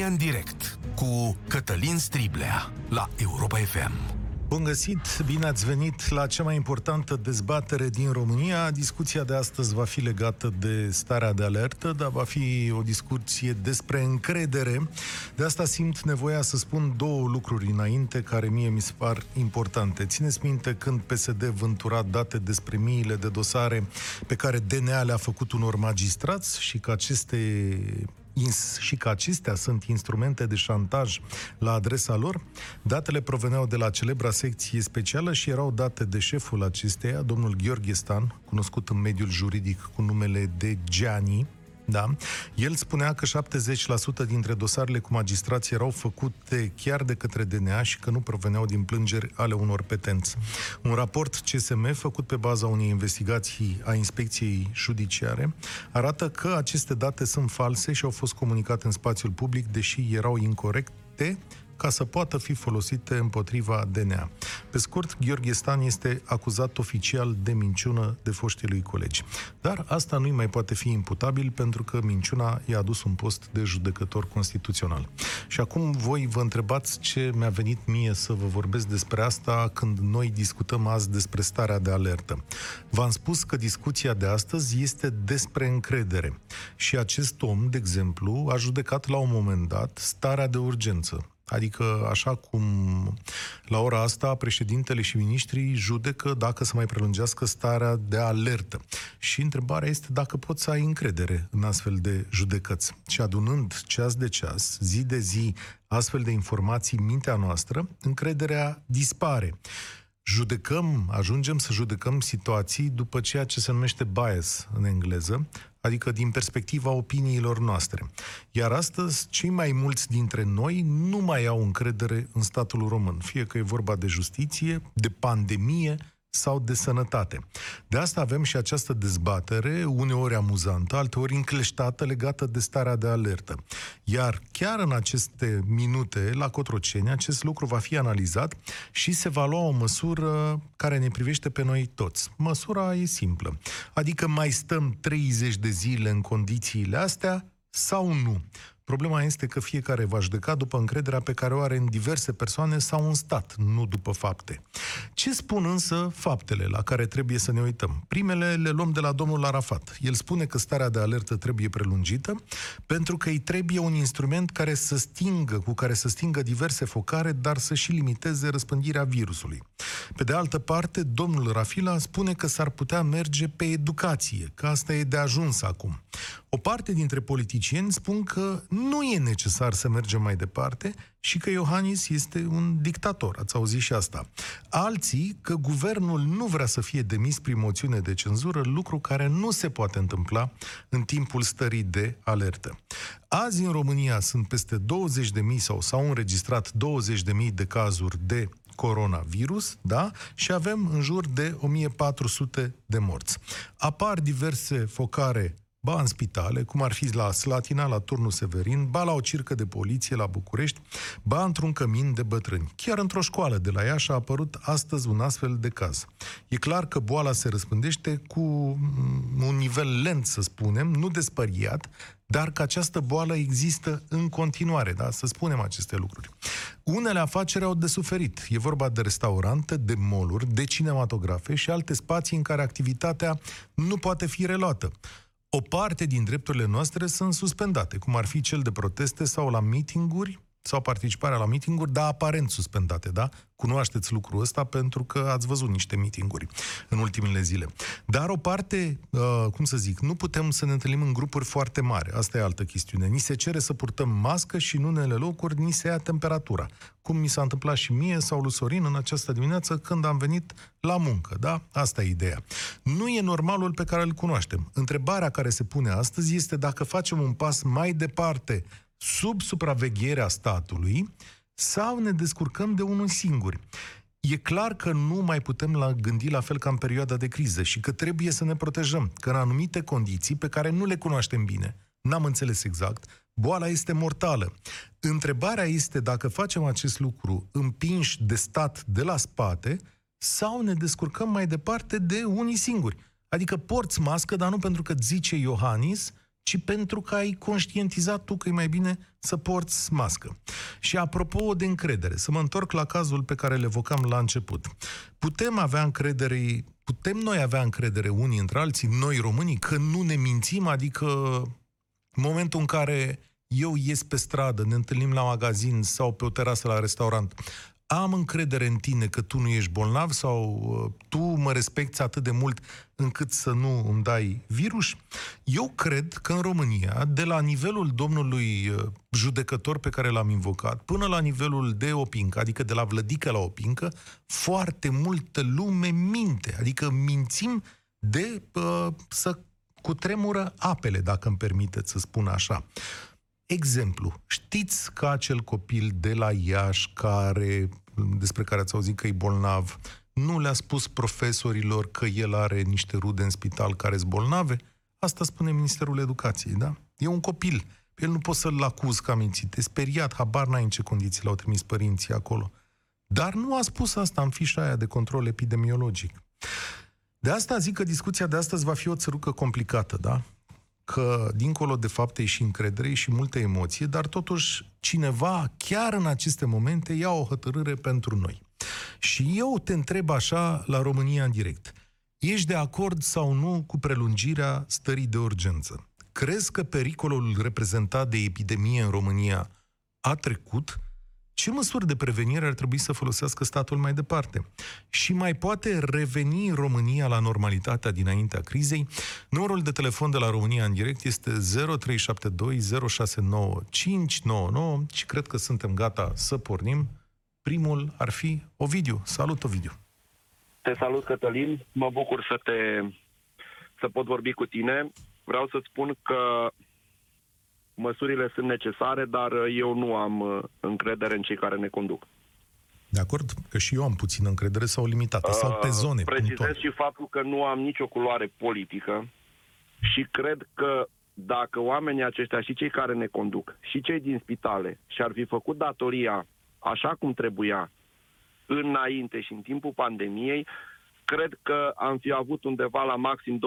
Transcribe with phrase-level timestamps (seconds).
[0.00, 3.92] România în direct cu Cătălin Striblea la Europa FM.
[4.48, 8.70] Bun găsit, bine ați venit la cea mai importantă dezbatere din România.
[8.70, 13.52] Discuția de astăzi va fi legată de starea de alertă, dar va fi o discuție
[13.52, 14.88] despre încredere.
[15.36, 20.06] De asta simt nevoia să spun două lucruri înainte care mie mi se par importante.
[20.06, 23.86] Țineți minte când PSD vântura date despre miile de dosare
[24.26, 27.78] pe care DNA le-a făcut unor magistrați și că aceste
[28.80, 31.20] și că acestea sunt instrumente de șantaj
[31.58, 32.40] la adresa lor,
[32.82, 37.92] datele proveneau de la celebra secție specială și erau date de șeful acesteia, domnul Gheorghe
[37.92, 41.46] Stan, cunoscut în mediul juridic cu numele de Gianni,
[41.90, 42.14] da.
[42.54, 43.26] El spunea că
[44.24, 48.64] 70% dintre dosarele cu magistrații erau făcute chiar de către DNA și că nu proveneau
[48.64, 50.36] din plângeri ale unor petenți.
[50.82, 55.54] Un raport CSM făcut pe baza unei investigații a inspecției judiciare
[55.90, 60.36] arată că aceste date sunt false și au fost comunicate în spațiul public, deși erau
[60.36, 61.38] incorrecte
[61.80, 64.30] ca să poată fi folosite împotriva DNA.
[64.70, 69.24] Pe scurt, Gheorghe Stan este acuzat oficial de minciună de foștii lui colegi.
[69.60, 73.62] Dar asta nu mai poate fi imputabil pentru că minciuna i-a adus un post de
[73.62, 75.08] judecător constituțional.
[75.48, 79.98] Și acum voi vă întrebați ce mi-a venit mie să vă vorbesc despre asta când
[79.98, 82.44] noi discutăm azi despre starea de alertă.
[82.90, 86.40] V-am spus că discuția de astăzi este despre încredere.
[86.76, 91.24] Și acest om, de exemplu, a judecat la un moment dat starea de urgență.
[91.50, 92.62] Adică, așa cum
[93.64, 98.80] la ora asta președintele și ministrii judecă dacă să mai prelungească starea de alertă.
[99.18, 102.94] Și întrebarea este dacă poți să ai încredere în astfel de judecăți.
[103.06, 105.54] Și adunând ceas de ceas, zi de zi,
[105.86, 109.58] astfel de informații în mintea noastră, încrederea dispare
[110.22, 115.48] judecăm, ajungem să judecăm situații după ceea ce se numește bias în engleză,
[115.80, 118.06] adică din perspectiva opiniilor noastre.
[118.50, 123.44] Iar astăzi, cei mai mulți dintre noi nu mai au încredere în statul român, fie
[123.44, 125.96] că e vorba de justiție, de pandemie
[126.30, 127.38] sau de sănătate.
[127.88, 133.64] De asta avem și această dezbatere, uneori amuzantă, alteori încleștată, legată de starea de alertă.
[134.04, 138.54] Iar chiar în aceste minute, la Cotroceni, acest lucru va fi analizat
[138.90, 142.30] și se va lua o măsură care ne privește pe noi toți.
[142.36, 143.58] Măsura e simplă.
[143.92, 148.40] Adică mai stăm 30 de zile în condițiile astea sau nu?
[148.90, 152.78] Problema este că fiecare va judeca după încrederea pe care o are în diverse persoane
[152.78, 154.62] sau în stat, nu după fapte.
[155.14, 158.04] Ce spun însă faptele la care trebuie să ne uităm?
[158.08, 159.96] Primele le luăm de la domnul Arafat.
[160.00, 162.34] El spune că starea de alertă trebuie prelungită
[162.86, 167.32] pentru că îi trebuie un instrument care să stingă, cu care să stingă diverse focare,
[167.32, 169.62] dar să și limiteze răspândirea virusului.
[170.16, 174.94] Pe de altă parte, domnul Rafila spune că s-ar putea merge pe educație, că asta
[174.94, 176.00] e de ajuns acum.
[176.52, 181.50] O parte dintre politicieni spun că nu e necesar să mergem mai departe și că
[181.50, 183.36] Iohannis este un dictator.
[183.38, 184.28] Ați auzit și asta.
[184.68, 189.50] Alții că guvernul nu vrea să fie demis prin moțiune de cenzură, lucru care nu
[189.50, 190.50] se poate întâmpla
[190.88, 192.78] în timpul stării de alertă.
[193.28, 194.82] Azi în România sunt peste 20.000
[195.58, 200.10] sau s-au înregistrat 20.000 de cazuri de coronavirus, da?
[200.34, 203.38] Și avem în jur de 1400 de morți.
[203.76, 209.02] Apar diverse focare ba în spitale, cum ar fi la Slatina, la Turnul Severin, ba
[209.02, 210.80] la o circă de poliție la București,
[211.22, 212.72] ba într-un cămin de bătrâni.
[212.76, 216.04] Chiar într-o școală de la Iași a apărut astăzi un astfel de caz.
[216.48, 218.40] E clar că boala se răspândește cu
[219.46, 221.88] un nivel lent, să spunem, nu despăriat,
[222.26, 225.10] dar că această boală există în continuare, da?
[225.10, 226.28] să spunem aceste lucruri.
[226.82, 228.46] Unele afaceri au de suferit.
[228.48, 233.38] E vorba de restaurante, de moluri, de cinematografe și alte spații în care activitatea
[233.74, 234.92] nu poate fi reluată
[235.52, 239.60] o parte din drepturile noastre sunt suspendate, cum ar fi cel de proteste sau la
[239.60, 243.28] mitinguri sau participarea la mitinguri, dar aparent suspendate, da?
[243.56, 246.46] Cunoașteți lucrul ăsta pentru că ați văzut niște mitinguri
[246.88, 247.66] în ultimele zile.
[248.06, 251.80] Dar o parte, uh, cum să zic, nu putem să ne întâlnim în grupuri foarte
[251.80, 252.10] mari.
[252.10, 253.06] Asta e altă chestiune.
[253.06, 256.66] Ni se cere să purtăm mască și în unele locuri ni se ia temperatura.
[257.02, 260.52] Cum mi s-a întâmplat și mie sau lui Sorin în această dimineață când am venit
[260.80, 261.62] la muncă, da?
[261.72, 262.42] Asta e ideea.
[262.82, 264.70] Nu e normalul pe care îl cunoaștem.
[264.74, 268.64] Întrebarea care se pune astăzi este dacă facem un pas mai departe
[269.02, 271.14] sub supravegherea statului
[271.54, 273.58] sau ne descurcăm de unul singur.
[274.20, 277.62] E clar că nu mai putem la gândi la fel ca în perioada de criză
[277.62, 281.44] și că trebuie să ne protejăm, că în anumite condiții pe care nu le cunoaștem
[281.44, 284.52] bine, n-am înțeles exact, boala este mortală.
[285.00, 289.76] Întrebarea este dacă facem acest lucru împinși de stat de la spate
[290.18, 292.96] sau ne descurcăm mai departe de unii singuri.
[293.28, 296.12] Adică porți mască, dar nu pentru că zice Iohannis,
[296.42, 300.38] ci pentru că ai conștientizat tu că e mai bine să porți mască.
[300.80, 304.66] Și apropo de încredere, să mă întorc la cazul pe care le evocam la început.
[305.18, 310.16] Putem avea încredere, putem noi avea încredere unii între alții, noi românii, că nu ne
[310.16, 311.06] mințim, adică
[312.16, 316.68] momentul în care eu ies pe stradă, ne întâlnim la magazin sau pe o terasă
[316.68, 317.34] la restaurant,
[317.92, 322.22] am încredere în tine că tu nu ești bolnav sau uh, tu mă respecti atât
[322.22, 322.60] de mult
[322.94, 324.94] încât să nu îmi dai virus?
[325.44, 330.82] Eu cred că în România, de la nivelul domnului uh, judecător pe care l-am invocat,
[330.82, 333.92] până la nivelul de opincă, adică de la vlădică la opincă,
[334.26, 336.56] foarte multă lume minte.
[336.58, 337.62] Adică mințim
[337.98, 339.38] de uh, să
[339.82, 342.64] cutremură apele, dacă îmi permiteți să spun așa.
[343.52, 347.68] Exemplu, știți că acel copil de la Iași care,
[348.18, 349.78] despre care ați auzit că e bolnav,
[350.12, 354.56] nu le-a spus profesorilor că el are niște rude în spital care sunt bolnave?
[354.98, 356.74] Asta spune Ministerul Educației, da?
[356.96, 357.64] E un copil.
[357.96, 359.56] El nu poți să-l acuz că a mințit.
[359.56, 362.50] E speriat, habar n-ai în ce condiții l-au trimis părinții acolo.
[363.06, 366.22] Dar nu a spus asta în fișa aia de control epidemiologic.
[367.18, 370.22] De asta zic că discuția de astăzi va fi o țărucă complicată, da?
[370.92, 376.44] Că, dincolo de fapte și încredere și multe emoție, dar totuși cineva, chiar în aceste
[376.44, 378.42] momente, ia o hotărâre pentru noi.
[378.98, 381.72] Și eu te întreb așa la România în direct.
[382.18, 385.88] Ești de acord sau nu cu prelungirea stării de urgență?
[386.12, 389.50] Crezi că pericolul reprezentat de epidemie în România
[390.00, 390.80] a trecut?
[391.40, 394.46] Ce măsuri de prevenire ar trebui să folosească statul mai departe?
[394.90, 398.86] Și mai poate reveni România la normalitatea dinaintea crizei?
[399.30, 401.36] Numărul de telefon de la România în direct este 0372069599
[404.92, 406.88] și cred că suntem gata să pornim.
[407.42, 409.00] Primul ar fi Ovidiu.
[409.04, 409.72] Salut, Ovidiu!
[410.62, 411.66] Te salut, Cătălin.
[411.72, 412.82] Mă bucur să te
[413.80, 414.90] să pot vorbi cu tine.
[415.24, 416.50] Vreau să-ți spun că
[417.80, 422.06] măsurile sunt necesare, dar uh, eu nu am uh, încredere în cei care ne conduc.
[422.88, 423.30] De acord?
[423.48, 426.02] Că și eu am puțină încredere sau limitată, sau pe uh, zone.
[426.02, 426.54] Precizez punctual.
[426.54, 429.08] și faptul că nu am nicio culoare politică
[429.80, 434.80] și cred că dacă oamenii aceștia și cei care ne conduc și cei din spitale
[434.86, 436.26] și-ar fi făcut datoria
[436.58, 437.70] așa cum trebuia
[438.46, 440.46] înainte și în timpul pandemiei,
[441.04, 443.40] cred că am fi avut undeva la maxim 25%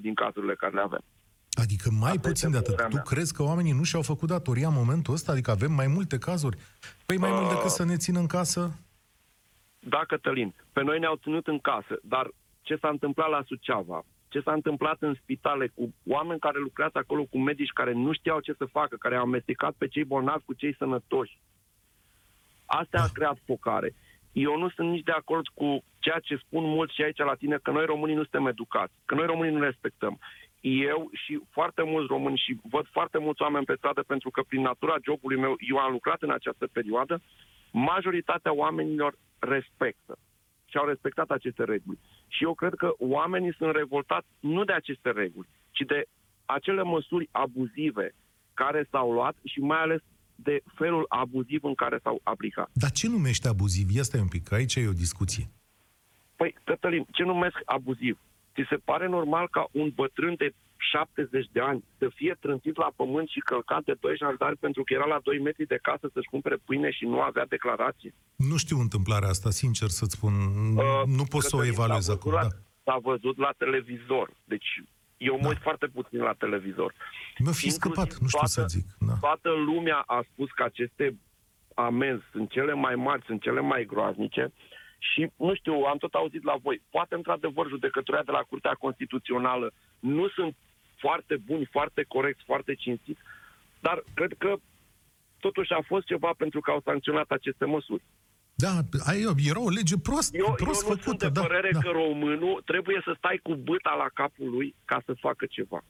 [0.00, 1.04] din cazurile care le avem.
[1.60, 2.76] Adică mai Asta puțin de atât.
[2.76, 3.02] Tu mea.
[3.02, 5.32] crezi că oamenii nu și-au făcut datoria în momentul ăsta?
[5.32, 6.56] Adică avem mai multe cazuri?
[7.06, 8.78] Păi mai uh, mult decât să ne țină în casă?
[9.78, 10.54] Da, Cătălin.
[10.72, 12.30] Pe noi ne-au ținut în casă, dar
[12.62, 17.24] ce s-a întâmplat la Suceava, ce s-a întâmplat în spitale cu oameni care lucrează acolo,
[17.24, 20.52] cu medici care nu știau ce să facă, care au amestecat pe cei bolnavi cu
[20.52, 21.40] cei sănătoși.
[22.64, 23.02] Asta da.
[23.02, 23.94] a creat focare.
[24.32, 27.58] Eu nu sunt nici de acord cu ceea ce spun mulți și aici la tine,
[27.62, 30.18] că noi românii nu suntem educați, că noi românii nu respectăm
[30.60, 34.60] eu și foarte mulți români și văd foarte mulți oameni pe stradă pentru că prin
[34.60, 37.22] natura jobului meu eu am lucrat în această perioadă,
[37.70, 40.18] majoritatea oamenilor respectă
[40.64, 41.98] și au respectat aceste reguli.
[42.28, 46.04] Și eu cred că oamenii sunt revoltați nu de aceste reguli, ci de
[46.44, 48.14] acele măsuri abuzive
[48.54, 50.00] care s-au luat și mai ales
[50.34, 52.70] de felul abuziv în care s-au aplicat.
[52.72, 53.90] Dar ce numește abuziv?
[53.90, 55.44] Ia stai un pic, aici e o discuție.
[56.36, 58.18] Păi, Cătălin, ce numesc abuziv?
[58.54, 62.90] Ți se pare normal ca un bătrân de 70 de ani să fie trântit la
[62.96, 66.28] pământ și călcat de doi jandari pentru că era la 2 metri de casă să-și
[66.30, 68.14] cumpere pâine și nu avea declarație?
[68.36, 70.32] Nu știu întâmplarea asta, sincer să-ți spun.
[70.76, 72.32] Uh, nu pot să o evaluez acum.
[72.32, 72.48] La, da.
[72.84, 74.30] S-a văzut la televizor.
[74.44, 74.82] Deci
[75.16, 75.48] eu mă da.
[75.48, 76.94] uit foarte puțin la televizor.
[77.38, 78.86] Mi-a fi scăpat, nu știu toată, să zic.
[78.98, 79.12] Da.
[79.20, 81.16] Toată lumea a spus că aceste
[81.74, 84.52] amenzi sunt cele mai mari, sunt cele mai groaznice.
[85.00, 89.72] Și, nu știu, am tot auzit la voi, poate într-adevăr judecătoria de la Curtea Constituțională
[89.98, 90.56] nu sunt
[90.96, 93.20] foarte buni, foarte corecți, foarte cinstiți,
[93.80, 94.56] dar cred că
[95.38, 98.02] totuși a fost ceva pentru că au sancționat aceste măsuri.
[98.54, 98.80] Da,
[99.36, 101.02] era o lege prost, eu, prost eu nu făcută.
[101.02, 101.80] sunt de da, părere da.
[101.80, 105.84] că românul trebuie să stai cu băta la capul lui ca să facă ceva.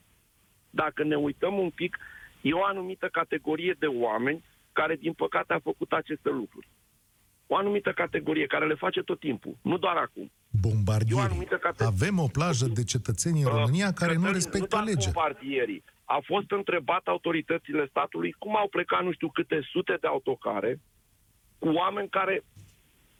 [0.69, 1.97] Dacă ne uităm un pic,
[2.41, 6.67] e o anumită categorie de oameni care, din păcate, a făcut aceste lucruri
[7.53, 10.31] o anumită categorie care le face tot timpul, nu doar acum.
[10.61, 11.47] Bombardieri.
[11.61, 11.83] Cate...
[11.83, 15.11] Avem o plajă de cetățeni în uh, România care nu respectă nu legea.
[15.13, 15.83] Bombardierii.
[16.05, 20.79] A fost întrebat autoritățile statului cum au plecat nu știu câte sute de autocare
[21.59, 22.43] cu oameni care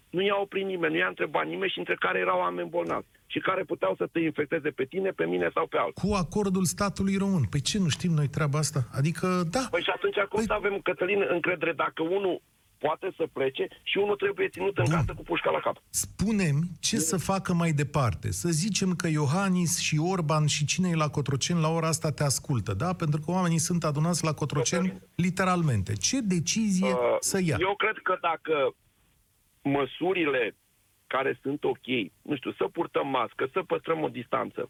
[0.10, 3.40] nu i-a oprit nimeni, nu i-a întrebat nimeni și între care erau oameni bolnavi și
[3.40, 6.04] care puteau să te infecteze pe tine, pe mine sau pe altul.
[6.04, 7.44] Cu acordul statului român.
[7.50, 8.80] Păi ce, nu știm noi treaba asta?
[9.00, 9.64] Adică, da.
[9.72, 10.44] Păi și atunci cum păi...
[10.46, 12.42] să avem, Cătălin, încredere dacă unul
[12.86, 14.94] poate să plece și unul trebuie ținut în Bun.
[14.94, 15.78] casă cu pușca la cap.
[15.90, 18.32] Spunem ce să facă mai departe.
[18.32, 22.24] Să zicem că Iohannis și Orban și cine e la Cotroceni la ora asta te
[22.24, 22.94] ascultă, da?
[22.94, 25.94] Pentru că oamenii sunt adunați la Cotroceni literalmente.
[25.94, 27.58] Ce decizie Uh, să ia?
[27.60, 28.76] Eu cred că dacă
[29.62, 30.56] măsurile
[31.08, 31.88] care sunt ok,
[32.22, 34.70] nu știu, să purtăm mască, să păstrăm o distanță,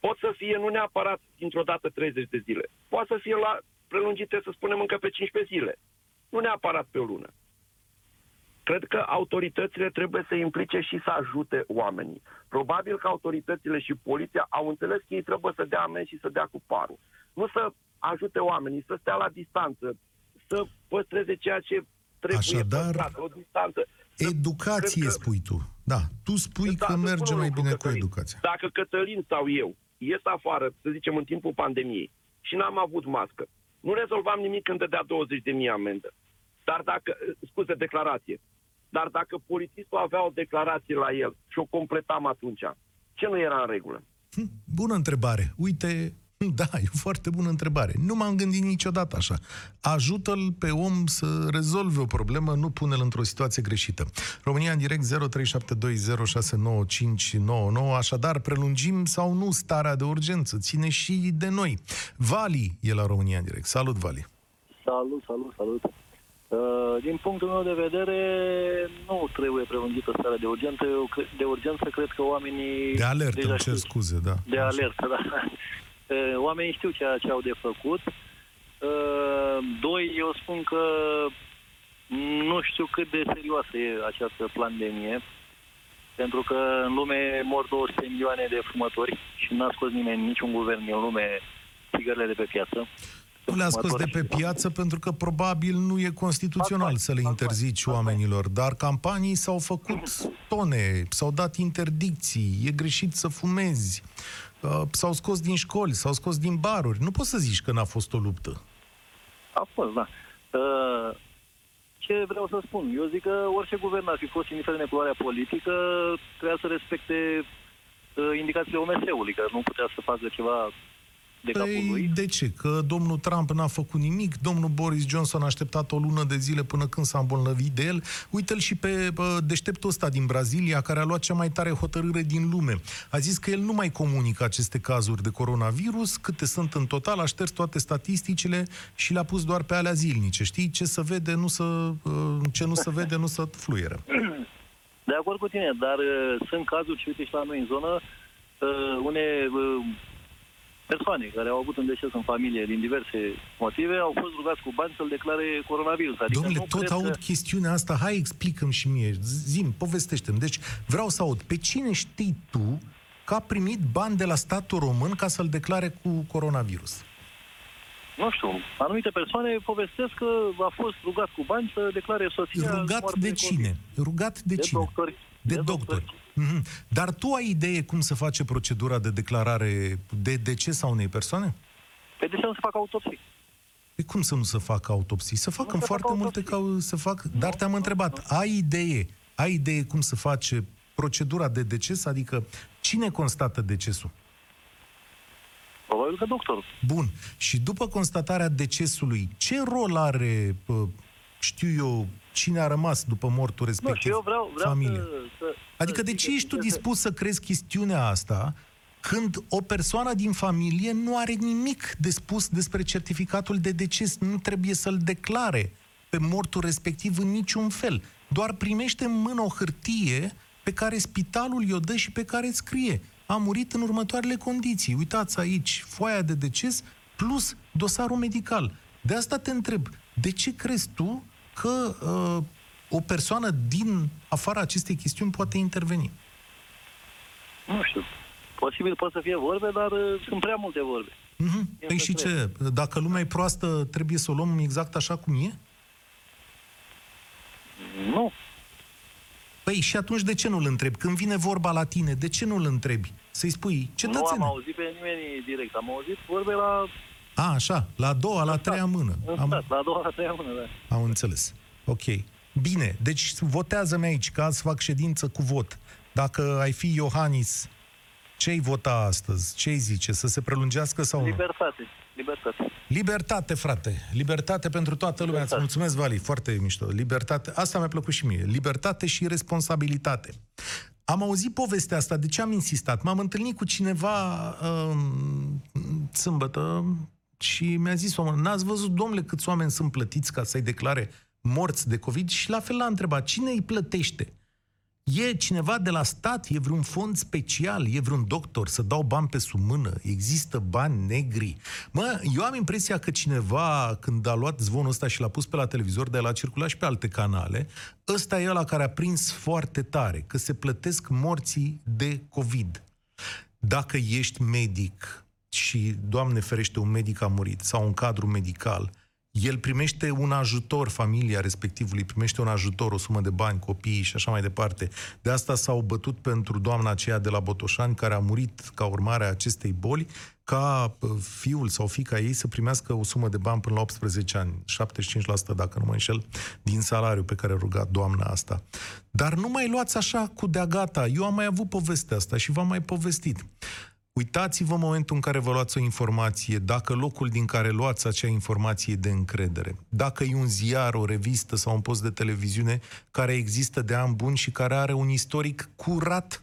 [0.00, 2.64] pot să fie nu neapărat dintr-o dată 30 de zile.
[2.88, 5.74] Poate să fie la prelungite, să spunem, încă pe 15 zile.
[6.28, 7.28] Nu neapărat pe o lună.
[8.62, 12.22] Cred că autoritățile trebuie să implice și să ajute oamenii.
[12.48, 16.28] Probabil că autoritățile și poliția au înțeles că ei trebuie să dea amenzi și să
[16.28, 16.98] dea cu parul.
[17.32, 17.68] Nu să
[17.98, 19.96] ajute oamenii, să stea la distanță,
[20.46, 21.84] să păstreze ceea ce
[22.18, 23.86] trebuie Așadar, păstrat, o distanță.
[24.14, 25.56] Să- Educație, cred că- spui tu.
[25.84, 28.02] Da, tu spui Da, că să merge spun un mai lucru, bine cu Cătălin.
[28.02, 28.38] educația.
[28.42, 33.46] Dacă Cătălin sau eu ies afară, să zicem, în timpul pandemiei și n-am avut mască,
[33.80, 36.12] nu rezolvam nimic când dădea 20 de mii amendă.
[36.64, 37.16] Dar dacă,
[37.50, 38.40] scuze, declarație.
[38.88, 42.60] Dar dacă polițistul avea o declarație la el și o completam atunci,
[43.14, 44.02] ce nu era în regulă?
[44.30, 45.52] Hm, Bună întrebare.
[45.56, 46.14] Uite,
[46.44, 47.92] da, e o foarte bună întrebare.
[48.06, 49.34] Nu m-am gândit niciodată așa.
[49.80, 54.04] Ajută-l pe om să rezolve o problemă, nu pune-l într-o situație greșită.
[54.44, 55.08] România în direct 0372069599.
[57.96, 60.56] Așadar, prelungim sau nu starea de urgență?
[60.58, 61.78] Ține și de noi.
[62.16, 63.66] Vali e la România în direct.
[63.66, 64.26] Salut, Vali.
[64.84, 65.82] Salut, salut, salut.
[66.48, 66.58] Uh,
[67.02, 68.18] Din punctul meu de vedere,
[69.06, 70.84] nu trebuie prelungită starea de urgență.
[70.84, 72.94] Eu cre- de urgență cred că oamenii...
[72.96, 74.34] De alertă, deja îmi cer știu- scuze, da.
[74.50, 75.18] De alertă, da.
[76.06, 78.00] Uh, Oamenii știu ceea ce au de făcut.
[78.06, 80.82] Uh, Doi, eu spun că
[82.48, 85.20] nu știu cât de serioasă e această pandemie,
[86.14, 90.84] pentru că în lume mor 200 milioane de fumători și n-a scos nimeni, niciun guvern
[90.84, 91.40] din lume,
[91.96, 92.88] țigările de pe piață.
[93.46, 96.98] Nu le-a scos de Fumători pe și- piață pentru că probabil nu e constituțional Asta-
[96.98, 100.02] să le asta- interzici asta- oamenilor, dar campanii s-au făcut
[100.48, 104.02] tone, s-au dat interdicții, e greșit să fumezi,
[104.60, 106.98] uh, s-au scos din școli, s-au scos din baruri.
[107.02, 108.62] Nu poți să zici că n-a fost o luptă.
[109.54, 110.06] A fost, da.
[110.58, 111.16] Uh,
[111.98, 112.84] Ce vreau să spun?
[112.98, 115.72] Eu zic că orice guvern ar fi fost, indiferent de culoarea politică,
[116.38, 120.56] trebuia să respecte uh, indicațiile OMS-ului, că nu putea să facă ceva
[121.46, 122.10] de capul Păi, lui.
[122.14, 122.50] de ce?
[122.50, 126.62] Că domnul Trump n-a făcut nimic, domnul Boris Johnson a așteptat o lună de zile
[126.62, 128.02] până când s-a îmbolnăvit de el.
[128.30, 132.22] Uite-l și pe bă, deșteptul ăsta din Brazilia, care a luat cea mai tare hotărâre
[132.22, 132.80] din lume.
[133.10, 137.18] A zis că el nu mai comunică aceste cazuri de coronavirus, câte sunt în total,
[137.18, 140.44] a șters toate statisticile și le-a pus doar pe alea zilnice.
[140.44, 140.70] Știi?
[140.70, 141.62] Ce să vede, nu să,
[142.02, 142.12] uh,
[142.52, 144.04] ce nu se vede, nu să fluieră.
[145.04, 147.92] De acord cu tine, dar uh, sunt cazuri, și uite și la noi în zonă,
[147.96, 149.26] uh, une
[149.60, 149.84] uh,
[150.86, 153.18] persoane care au avut un deces în familie din diverse
[153.58, 156.16] motive au fost rugați cu bani să-l declare coronavirus.
[156.20, 157.24] Adică Domnule, nu tot cred aud că...
[157.28, 159.10] chestiunea asta, hai explicăm și mie,
[159.54, 160.38] zim, povestește-mi.
[160.38, 162.78] Deci vreau să aud, pe cine știi tu
[163.24, 167.02] că a primit bani de la statul român ca să-l declare cu coronavirus?
[168.16, 170.28] Nu știu, anumite persoane povestesc că
[170.68, 173.36] a fost rugat cu bani să declare soția Rugat moartă de COVID.
[173.36, 173.76] cine?
[173.96, 174.80] Rugat de, De cine?
[174.80, 175.14] doctori.
[175.46, 176.04] De, De doctori.
[176.04, 176.14] doctori.
[176.34, 176.64] Mhm.
[176.88, 181.54] Dar tu ai idee cum să face procedura de declarare de deces a unei persoane?
[182.20, 183.18] Pe de ce nu se fac autopsii?
[183.94, 185.36] Pe cum să nu se facă autopsii?
[185.36, 186.74] Să facă Nu în se fac foarte multe autopsii.
[186.80, 187.22] ca să fac.
[187.22, 189.06] Dar te-am întrebat, ai idee?
[189.34, 192.04] Ai idee cum să face procedura de deces?
[192.04, 192.44] Adică
[192.80, 194.10] cine constată decesul?
[195.88, 196.64] Probabil că doctorul.
[196.86, 197.06] Bun.
[197.36, 200.86] Și după constatarea decesului, ce rol are, pă,
[201.40, 202.06] știu eu,
[202.36, 204.02] cine a rămas după mortul Nu, respectiv?
[204.02, 205.00] și eu vreau, vreau familia.
[205.00, 205.44] să, să...
[205.76, 208.54] Adică să de zic ce că ești tu este- dispus să crezi chestiunea asta
[209.00, 214.36] când o persoană din familie nu are nimic de spus despre certificatul de deces, nu
[214.38, 215.72] trebuie să-l declare
[216.08, 218.02] pe mortul respectiv în niciun fel.
[218.28, 220.32] Doar primește în mână o hârtie
[220.64, 224.94] pe care spitalul i-o dă și pe care îți scrie a murit în următoarele condiții.
[224.94, 226.82] Uitați aici, foaia de deces
[227.16, 228.72] plus dosarul medical.
[229.00, 231.24] De asta te întreb, de ce crezi tu
[231.60, 232.42] că uh,
[232.88, 236.10] o persoană din afara acestei chestiuni poate interveni?
[237.66, 238.02] Nu știu.
[238.58, 241.10] Posibil pot să fie vorbe, dar uh, sunt prea multe vorbe.
[241.36, 241.68] Mhm.
[241.80, 242.32] Eu Păi să și cred.
[242.58, 242.70] ce?
[242.72, 245.58] Dacă lumea e proastă, trebuie să o luăm exact așa cum e?
[248.10, 248.32] Nu.
[249.64, 250.96] Păi și atunci de ce nu-l întrebi?
[250.96, 253.12] Când vine vorba la tine, de ce nu-l întrebi?
[253.30, 254.44] Să-i spui, Nu am cetățene.
[254.44, 255.74] auzit pe nimeni direct.
[255.74, 256.86] Am auzit vorbe la...
[257.36, 259.14] A, așa, la a doua, la a treia mână.
[259.26, 260.48] În Am, stat, la a doua, la a treia mână,
[260.88, 260.96] da.
[260.96, 261.54] am înțeles.
[261.84, 262.02] Ok.
[262.62, 265.78] Bine, deci votează-mi aici, că azi fac ședință cu vot.
[266.12, 267.68] Dacă ai fi Iohannis,
[268.36, 269.54] ce-ai vota astăzi?
[269.56, 270.12] Ce-ai zice?
[270.12, 271.26] Să se prelungească sau nu?
[271.26, 271.86] Libertate.
[272.16, 272.72] Libertate.
[272.88, 274.08] Libertate, frate.
[274.12, 275.42] Libertate pentru toată lumea.
[275.42, 276.18] Îți mulțumesc, Vali.
[276.18, 276.86] Foarte mișto.
[276.86, 277.52] Libertate.
[277.54, 278.44] Asta mi-a plăcut și mie.
[278.46, 280.30] Libertate și responsabilitate.
[281.04, 282.16] Am auzit povestea asta.
[282.16, 283.02] De ce am insistat?
[283.02, 284.96] M-am întâlnit cu cineva uh,
[286.12, 286.84] sâmbătă
[287.38, 291.88] și mi-a zis omul, n-ați văzut, domnule, câți oameni sunt plătiți ca să-i declare morți
[291.88, 292.28] de COVID?
[292.28, 294.32] Și la fel l-a întrebat, cine îi plătește?
[295.14, 296.46] E cineva de la stat?
[296.48, 297.94] E vreun fond special?
[297.94, 299.92] E vreun doctor să dau bani pe sub mână?
[300.02, 301.56] Există bani negri?
[301.90, 305.56] Mă, eu am impresia că cineva, când a luat zvonul ăsta și l-a pus pe
[305.56, 307.68] la televizor, dar l-a circulat și pe alte canale,
[308.08, 312.82] ăsta e ăla care a prins foarte tare, că se plătesc morții de COVID.
[313.58, 318.90] Dacă ești medic și, Doamne ferește, un medic a murit sau un cadru medical,
[319.42, 324.12] el primește un ajutor, familia respectivului primește un ajutor, o sumă de bani, copiii și
[324.14, 324.88] așa mai departe.
[325.22, 329.24] De asta s-au bătut pentru doamna aceea de la Botoșani, care a murit ca urmare
[329.24, 330.06] a acestei boli,
[330.44, 334.38] ca uh, fiul sau fica ei să primească o sumă de bani până la 18
[334.38, 334.64] ani,
[335.52, 336.26] 75% dacă nu mă înșel,
[336.62, 338.62] din salariu pe care a rugat doamna asta.
[339.10, 341.06] Dar nu mai luați așa cu de gata.
[341.06, 343.44] Eu am mai avut povestea asta și v-am mai povestit.
[344.16, 348.26] Uitați-vă în momentul în care vă luați o informație, dacă locul din care luați acea
[348.26, 349.76] informație e de încredere.
[349.88, 352.80] Dacă e un ziar, o revistă sau un post de televiziune
[353.10, 356.40] care există de ani buni și care are un istoric curat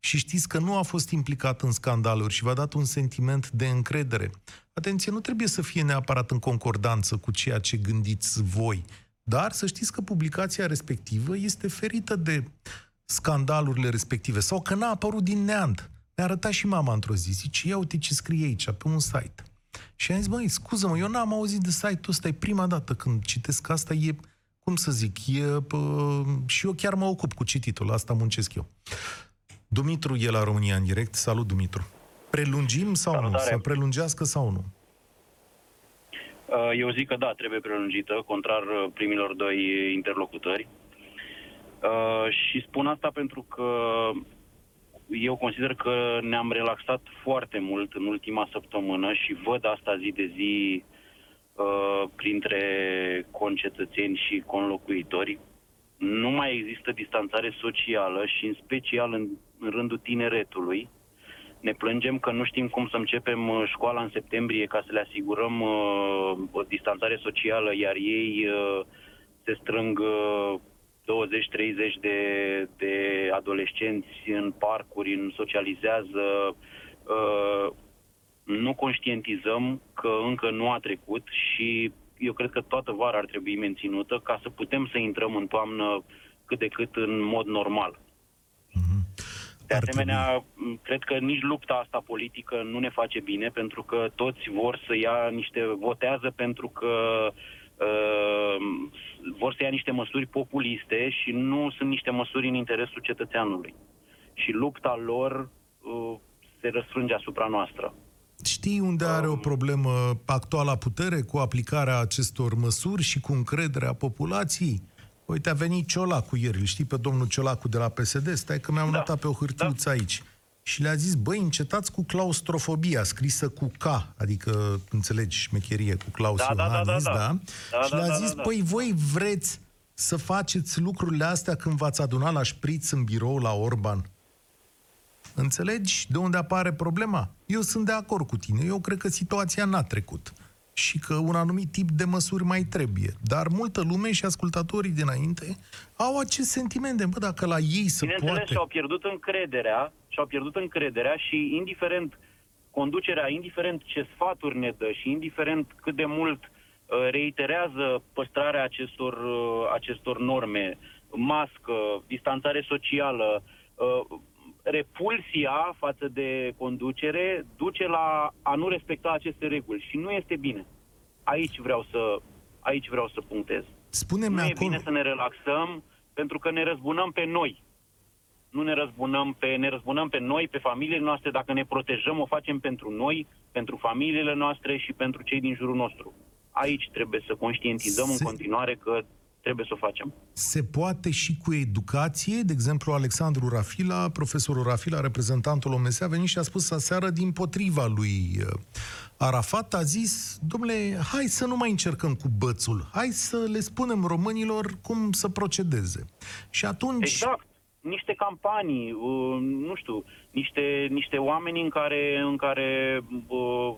[0.00, 3.66] și știți că nu a fost implicat în scandaluri și v-a dat un sentiment de
[3.66, 4.30] încredere.
[4.72, 8.84] Atenție, nu trebuie să fie neapărat în concordanță cu ceea ce gândiți voi,
[9.22, 12.44] dar să știți că publicația respectivă este ferită de
[13.04, 15.90] scandalurile respective sau că n-a apărut din neant.
[16.16, 17.32] Mi-a arătat și mama într-o zi.
[17.32, 19.42] Zice, ia uite ce scrie aici, pe un site.
[19.96, 23.24] Și am zis, băi, scuză-mă, eu n-am auzit de site-ul ăsta, e prima dată când
[23.24, 24.14] citesc asta, e,
[24.64, 25.78] cum să zic, e, pă,
[26.46, 28.66] și eu chiar mă ocup cu cititul, asta muncesc eu.
[29.68, 31.14] Dumitru e la România în direct.
[31.14, 31.86] Salut, Dumitru.
[32.30, 33.42] Prelungim sau Salutare.
[33.44, 33.50] nu?
[33.50, 34.64] Să prelungească sau nu?
[36.46, 39.56] Uh, eu zic că da, trebuie prelungită, contrar uh, primilor doi
[39.94, 40.68] interlocutori.
[41.82, 43.64] Uh, și spun asta pentru că
[45.08, 50.32] eu consider că ne-am relaxat foarte mult în ultima săptămână și văd asta zi de
[50.34, 50.84] zi
[51.54, 52.60] uh, printre
[53.30, 55.38] concetățeni și conlocuitori.
[55.96, 60.88] Nu mai există distanțare socială și în special în, în rândul tineretului.
[61.60, 65.04] Ne plângem că nu știm cum să începem uh, școala în septembrie ca să le
[65.08, 68.84] asigurăm uh, o distanțare socială, iar ei uh,
[69.44, 70.60] se strâng uh,
[71.06, 72.18] 20-30 de,
[72.76, 72.94] de
[73.32, 76.56] adolescenți în parcuri, în socializează,
[77.04, 77.72] uh,
[78.44, 83.56] nu conștientizăm că încă nu a trecut și eu cred că toată vara ar trebui
[83.56, 86.04] menținută ca să putem să intrăm în toamnă
[86.44, 87.98] cât de cât în mod normal.
[87.98, 89.24] Mm-hmm.
[89.66, 90.44] De asemenea,
[90.82, 94.96] cred că nici lupta asta politică nu ne face bine, pentru că toți vor să
[94.96, 96.86] ia niște, votează pentru că
[97.30, 97.42] uh,
[99.38, 103.74] vor să ia niște măsuri populiste și nu sunt niște măsuri în interesul cetățeanului.
[104.34, 105.32] Și lupta lor
[105.80, 106.16] uh,
[106.60, 107.94] se răsfrânge asupra noastră.
[108.44, 109.90] Știi unde are o um, problemă
[110.26, 114.82] actuala putere cu aplicarea acestor măsuri și cu încrederea populației?
[115.24, 118.34] Uite, a venit Ciolacu ieri, știi pe domnul Ciolacu de la PSD?
[118.34, 118.96] Stai că mi-am da.
[118.96, 119.90] notat pe o hârtiuță da.
[119.90, 120.22] aici
[120.68, 123.84] și le-a zis, băi, încetați cu claustrofobia, scrisă cu K,
[124.16, 127.12] adică, înțelegi, șmecherie, cu Claus da, Iohannis, da?
[127.12, 127.38] da, da,
[127.70, 127.78] da.
[127.78, 128.42] da și le-a da, zis, da, da.
[128.42, 129.60] păi, voi vreți
[129.94, 134.10] să faceți lucrurile astea când v-ați adunat la șpriț în birou la Orban?
[135.34, 137.30] Înțelegi de unde apare problema?
[137.46, 138.64] Eu sunt de acord cu tine.
[138.64, 140.32] Eu cred că situația n-a trecut
[140.76, 143.12] și că un anumit tip de măsuri mai trebuie.
[143.22, 145.56] Dar multă lume și ascultatorii dinainte
[145.96, 148.44] au acest sentiment de, bă, dacă la ei se poate...
[148.44, 152.18] și-au pierdut încrederea, și-au pierdut încrederea și indiferent
[152.70, 159.12] conducerea, indiferent ce sfaturi ne dă și indiferent cât de mult uh, reiterează păstrarea acestor,
[159.12, 160.78] uh, acestor norme,
[161.10, 161.74] mască,
[162.06, 163.42] distanțare socială,
[163.74, 164.18] uh,
[164.70, 170.66] repulsia față de conducere duce la a nu respecta aceste reguli și nu este bine.
[171.22, 172.20] Aici vreau să,
[172.60, 173.64] aici vreau să punctez.
[173.88, 174.50] Spune-mi nu acum...
[174.50, 177.62] e bine să ne relaxăm pentru că ne răzbunăm pe noi.
[178.50, 181.30] Nu ne răzbunăm pe, ne răzbunăm pe noi, pe familiile noastre.
[181.30, 185.76] Dacă ne protejăm, o facem pentru noi, pentru familiile noastre și pentru cei din jurul
[185.76, 186.14] nostru.
[186.50, 188.12] Aici trebuie să conștientizăm Se...
[188.12, 189.00] în continuare că
[189.46, 190.14] trebuie să o facem.
[190.32, 196.28] Se poate și cu educație, de exemplu, Alexandru Rafila, profesorul Rafila, reprezentantul OMS, a venit
[196.28, 198.46] și a spus aseară din potriva lui uh,
[199.18, 204.04] Arafat, a zis, domnule, hai să nu mai încercăm cu bățul, hai să le spunem
[204.04, 206.04] românilor cum să procedeze.
[206.50, 207.10] Și atunci...
[207.10, 207.46] Exact
[207.80, 213.74] niște campanii, uh, nu știu, niște, niște oameni în care, în care uh,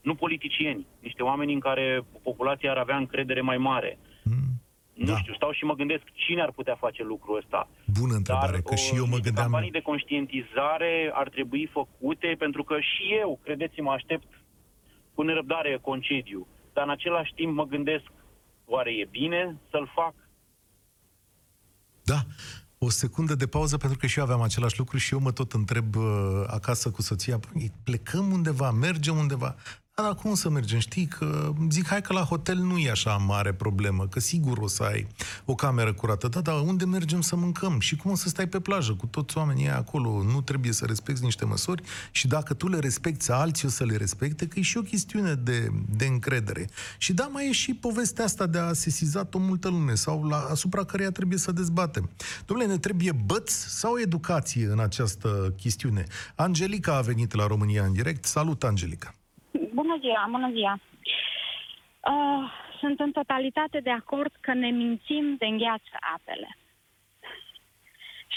[0.00, 3.98] nu politicieni, niște oameni în care populația ar avea încredere mai mare.
[4.24, 4.59] Mm.
[5.00, 5.18] Nu Da.
[5.18, 7.68] știu, stau și mă gândesc cine ar putea face lucrul ăsta.
[8.00, 9.44] Bună întrebare, Dar că și o, eu mă niște gândeam...
[9.46, 14.26] campanii de conștientizare ar trebui făcute, pentru că și eu, credeți-mă, aștept
[15.14, 16.46] cu nerăbdare concediu.
[16.72, 18.04] Dar în același timp mă gândesc,
[18.64, 20.14] oare e bine să-l fac?
[22.02, 22.18] Da,
[22.78, 25.52] o secundă de pauză pentru că și eu aveam același lucru și eu mă tot
[25.52, 26.04] întreb uh,
[26.46, 29.54] acasă cu soția, "Păi, plecăm undeva, mergem undeva.
[30.02, 30.78] Dar cum să mergem?
[30.78, 34.66] Știi că zic, hai că la hotel nu e așa mare problemă, că sigur o
[34.66, 35.06] să ai
[35.44, 36.28] o cameră curată.
[36.28, 37.80] Da, dar unde mergem să mâncăm?
[37.80, 40.22] Și cum o să stai pe plajă cu toți oamenii ăia acolo?
[40.22, 43.96] Nu trebuie să respecti niște măsuri și dacă tu le respecti, alții o să le
[43.96, 46.68] respecte, că e și o chestiune de, de încredere.
[46.98, 50.46] Și da, mai e și povestea asta de a sesizat o multă lume sau la,
[50.50, 52.10] asupra căreia trebuie să dezbatem.
[52.44, 56.04] Domnule, ne trebuie băț sau educație în această chestiune?
[56.34, 58.24] Angelica a venit la România în direct.
[58.24, 59.14] Salut, Angelica!
[59.74, 60.80] Bună ziua, bună ziua.
[62.00, 66.56] Uh, sunt în totalitate de acord că ne mințim de îngheață apele.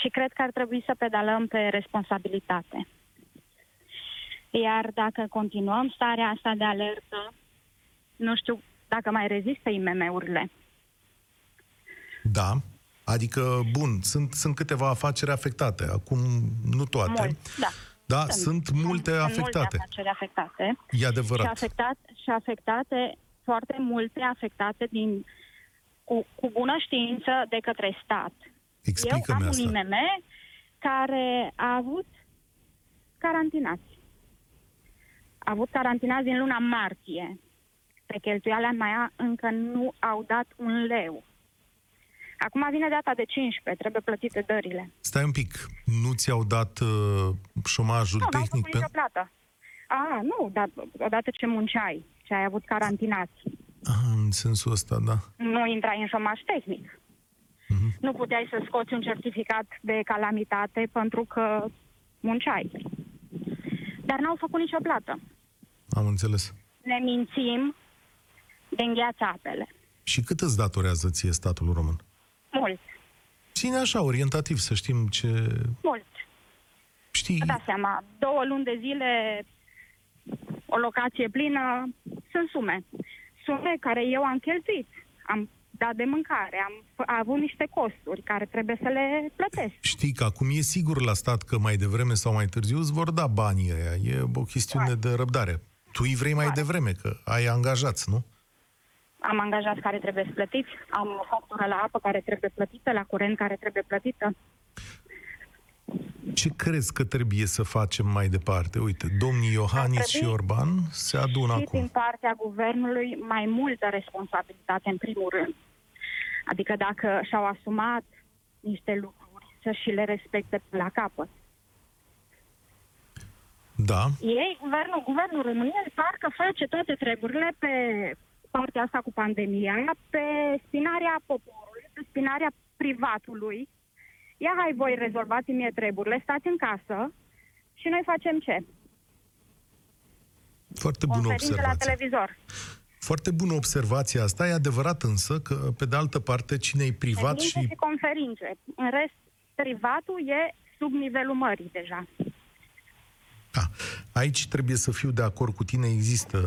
[0.02, 2.88] Și cred că ar trebui să pedalăm pe responsabilitate.
[4.50, 7.34] Iar dacă continuăm starea asta de alertă,
[8.16, 10.52] nu știu dacă mai rezistă IMM-urile.
[12.24, 12.52] Da,
[13.04, 16.20] adică, bun, sunt, sunt câteva afaceri afectate, acum
[16.72, 17.22] nu toate.
[17.22, 17.68] Mulți, da.
[18.14, 19.58] Da, sunt, multe sunt afectate.
[19.60, 20.78] Multe afaceri afectate.
[20.90, 21.46] E Și, adevărat.
[21.46, 25.26] afectat, și afectate, foarte multe afectate din,
[26.04, 28.34] cu, cu bună știință de către stat.
[28.42, 28.50] Eu
[28.82, 29.62] Explică-mi am asta.
[29.62, 29.96] un IMM
[30.80, 32.08] care a avut
[33.18, 33.92] carantinați.
[35.38, 37.40] A avut carantinați din luna martie.
[38.06, 41.24] Pe cheltuiala mea încă nu au dat un leu.
[42.38, 44.92] Acum vine data de 15, trebuie plătite dările.
[45.00, 45.52] Stai un pic,
[46.04, 47.30] nu ți-au dat uh,
[47.66, 48.50] șomajul Nu, n-au tehnic?
[48.66, 49.32] făcut nicio plată.
[49.88, 50.70] A, nu, dar
[51.00, 53.40] odată ce munceai și ai avut carantinați,
[53.86, 55.18] Ah, în sensul ăsta, da.
[55.38, 57.00] nu intrai în șomaj tehnic.
[57.68, 57.96] Mhm.
[58.02, 61.66] Nu puteai să scoți un certificat de calamitate pentru că
[62.20, 62.72] munceai.
[64.06, 65.20] Dar n-au făcut nicio plată.
[65.90, 66.54] Am înțeles.
[66.84, 67.76] Ne mințim
[68.70, 69.68] de îngheață apele.
[70.04, 71.96] Și cât îți datorează ție statul român?
[72.54, 72.80] Mult,
[73.54, 75.28] Ține așa, orientativ, să știm ce...
[75.84, 76.06] mult.
[77.12, 79.42] Știi, Vă dați seama, două luni de zile,
[80.66, 81.90] o locație plină,
[82.32, 82.84] sunt sume.
[83.46, 84.88] Sume care eu am cheltuit.
[85.28, 89.74] Am dat de mâncare, am f- avut niște costuri care trebuie să le plătesc.
[89.80, 93.12] știi că acum e sigur la stat că mai devreme sau mai târziu îți vor
[93.12, 93.96] da banii ăia.
[94.16, 95.62] E o chestiune de răbdare.
[95.92, 96.62] Tu îi vrei mai Foarte.
[96.62, 98.26] devreme, că ai angajați, nu?
[99.30, 103.38] Am angajați care trebuie plătiți, am o factură la apă care trebuie plătită, la curent
[103.38, 104.36] care trebuie plătită.
[106.34, 108.80] Ce crezi că trebuie să facem mai departe?
[108.80, 111.80] Uite, domnii Iohannis Ar și trebui Orban se adună și acum.
[111.80, 115.56] din partea guvernului mai multă responsabilitate în primul rând.
[116.46, 118.04] Adică dacă și-au asumat
[118.60, 121.30] niște lucruri, să și le respecte la capăt.
[123.76, 127.72] Da, Ei, guvernul, guvernul României, parcă face toate treburile pe
[128.58, 129.78] partea asta cu pandemia,
[130.14, 130.26] pe
[130.66, 133.60] spinarea poporului, pe spinarea privatului.
[134.38, 136.98] Ia hai voi, rezolvați mie treburile, stați în casă
[137.74, 138.58] și noi facem ce?
[140.84, 141.86] foarte bună Conferințe la observație.
[141.86, 142.38] televizor.
[143.00, 144.48] Foarte bună observația asta.
[144.48, 147.68] E adevărat însă că, pe de altă parte, cine e privat Conferințe și...
[147.68, 148.50] și conferințe.
[148.76, 149.20] În rest,
[149.56, 152.06] privatul e sub nivelul mării deja.
[153.52, 153.62] Da,
[154.14, 156.40] aici trebuie să fiu de acord cu tine, există...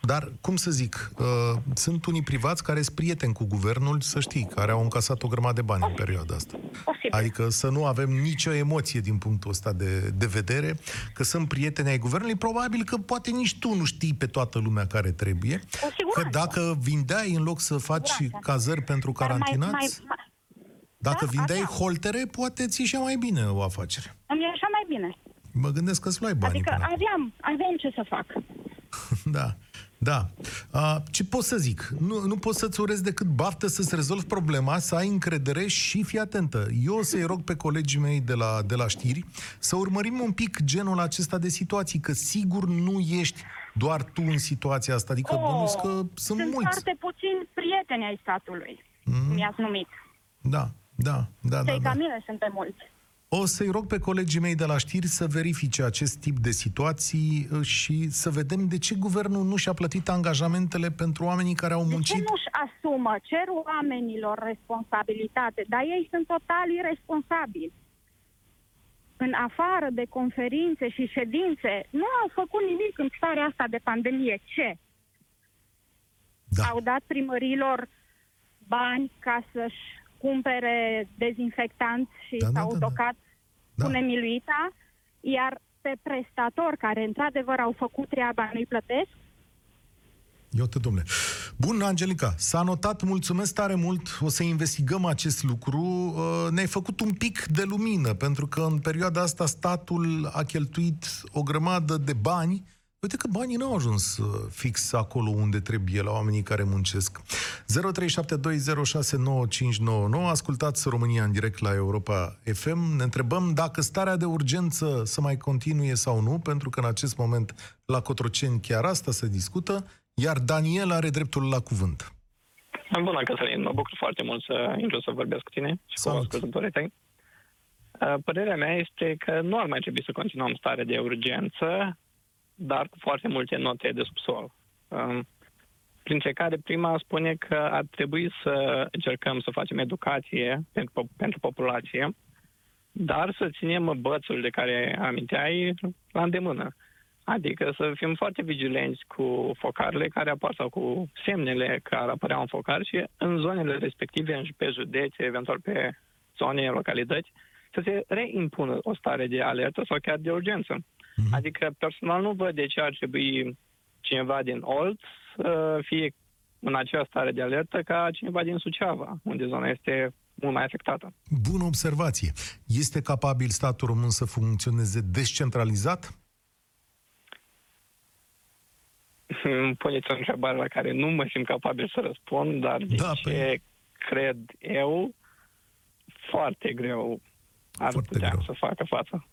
[0.00, 1.26] Dar, cum să zic, uh,
[1.74, 5.54] sunt unii privați care sunt prieteni cu guvernul, să știi, care au încasat o grămadă
[5.54, 6.58] de bani în perioada asta.
[6.84, 7.10] Posibil.
[7.10, 10.78] Adică să nu avem nicio emoție din punctul ăsta de, de vedere,
[11.14, 14.86] că sunt prieteni ai guvernului, probabil că poate nici tu nu știi pe toată lumea
[14.86, 16.38] care trebuie, Cu că siguranță.
[16.38, 18.50] dacă vindeai în loc să faci siguranță.
[18.50, 20.32] cazări pentru Dar mai- carantinați, mai- mai-
[20.98, 21.78] dacă Da, vindeai aveam.
[21.78, 24.16] holtere, poate ți ieșea mai bine o afacere.
[24.26, 25.16] Îmi e așa mai bine.
[25.52, 28.26] Mă gândesc că îți luai banii Adică până aveam, aveam ce să fac.
[29.24, 29.54] Da,
[29.98, 30.28] da.
[30.70, 31.92] A, ce pot să zic?
[32.00, 36.18] Nu, nu pot să-ți urez decât baftă să-ți rezolvi problema, să ai încredere și fii
[36.18, 36.66] atentă.
[36.84, 39.24] Eu o să-i rog pe colegii mei de la, de la știri
[39.58, 43.42] să urmărim un pic genul acesta de situații, că sigur nu ești
[43.74, 45.12] doar tu în situația asta.
[45.12, 46.68] Adică, Oh, bănuiesc că sunt, sunt mulți.
[46.70, 49.28] foarte puțini prieteni ai statului, Mm.
[49.28, 49.88] cum i-ați numit.
[50.40, 51.70] Da, da, da, da.
[51.72, 51.88] Cei da.
[51.88, 52.78] ca mine suntem mulți.
[53.40, 57.48] O să-i rog pe colegii mei de la știri să verifice acest tip de situații
[57.52, 61.82] uh, și să vedem de ce guvernul nu și-a plătit angajamentele pentru oamenii care au
[61.82, 62.16] De ce muncit.
[62.30, 63.14] nu-și asumă?
[63.22, 67.72] Cer oamenilor responsabilitate, dar ei sunt total irresponsabili.
[69.16, 74.40] în afară de conferințe și ședințe, nu au făcut nimic în starea asta de pandemie.
[74.54, 74.68] Ce?
[76.56, 76.64] Da.
[76.64, 77.88] Au dat primărilor
[78.68, 79.82] bani ca să-și
[80.18, 82.86] cumpere dezinfectanți și Da, da, s-au da, da.
[82.86, 83.16] tocat
[83.74, 83.84] Da.
[83.84, 84.68] cu nemiluita,
[85.20, 89.10] iar pe prestatori care într-adevăr au făcut treaba nu-i plătesc,
[90.58, 91.04] Eu te domnule.
[91.56, 95.80] Bun, Angelica, s-a notat, mulțumesc tare mult, o să investigăm acest lucru.
[95.80, 101.06] Uh, Ne-ai făcut un pic de lumină, pentru că în perioada asta statul a cheltuit
[101.32, 102.64] o grămadă de bani.
[103.04, 107.22] Uite că banii nu au ajuns uh, fix acolo unde trebuie, la oamenii care muncesc.
[110.20, 112.96] 0372069599, ascultați România în direct la Europa FM.
[112.96, 117.18] Ne întrebăm dacă starea de urgență să mai continue sau nu, pentru că în acest
[117.18, 117.48] moment
[117.86, 122.12] la Cotroceni chiar asta se discută, iar Daniel are dreptul la cuvânt.
[123.02, 123.62] Bună, Cătălin.
[123.62, 126.18] Mă bucur foarte mult să intru să vorbesc cu tine și Salut.
[126.18, 126.92] cu ascultătorii tăi.
[128.00, 131.98] Uh, Părerea mea este că nu ar mai trebui să continuăm starea de urgență,
[132.54, 134.54] dar cu foarte multe note de subsol.
[134.88, 135.26] Um,
[136.02, 141.38] Printre care prima spune că ar trebui să încercăm să facem educație pentru, po- pentru
[141.38, 142.10] populație,
[142.92, 145.74] dar să ținem bățul de care aminteai
[146.12, 146.68] la îndemână.
[147.24, 152.46] Adică să fim foarte vigilenți cu focarele care apar sau cu semnele care apăreau în
[152.46, 155.90] focar și în zonele respective, în- pe județe, eventual pe
[156.36, 157.32] zone, localități,
[157.72, 160.76] să se reimpună o stare de alertă sau chiar de urgență.
[161.16, 161.34] Mhm.
[161.34, 163.58] Adică personal nu văd de ce ar trebui
[164.00, 165.00] cineva din Olt
[165.36, 166.10] să fie
[166.58, 171.12] în aceeași stare de alertă ca cineva din Suceava, unde zona este mult mai afectată.
[171.50, 172.32] Bună observație.
[172.66, 176.18] Este capabil statul român să funcționeze descentralizat?
[179.42, 183.12] Îmi puneți o întrebare la care nu mă simt capabil să răspund, dar de Da,
[183.14, 185.14] ce păi- cred eu,
[186.30, 187.20] foarte greu
[187.74, 188.42] ar Foarte putea greu.
[188.42, 189.26] să facă față.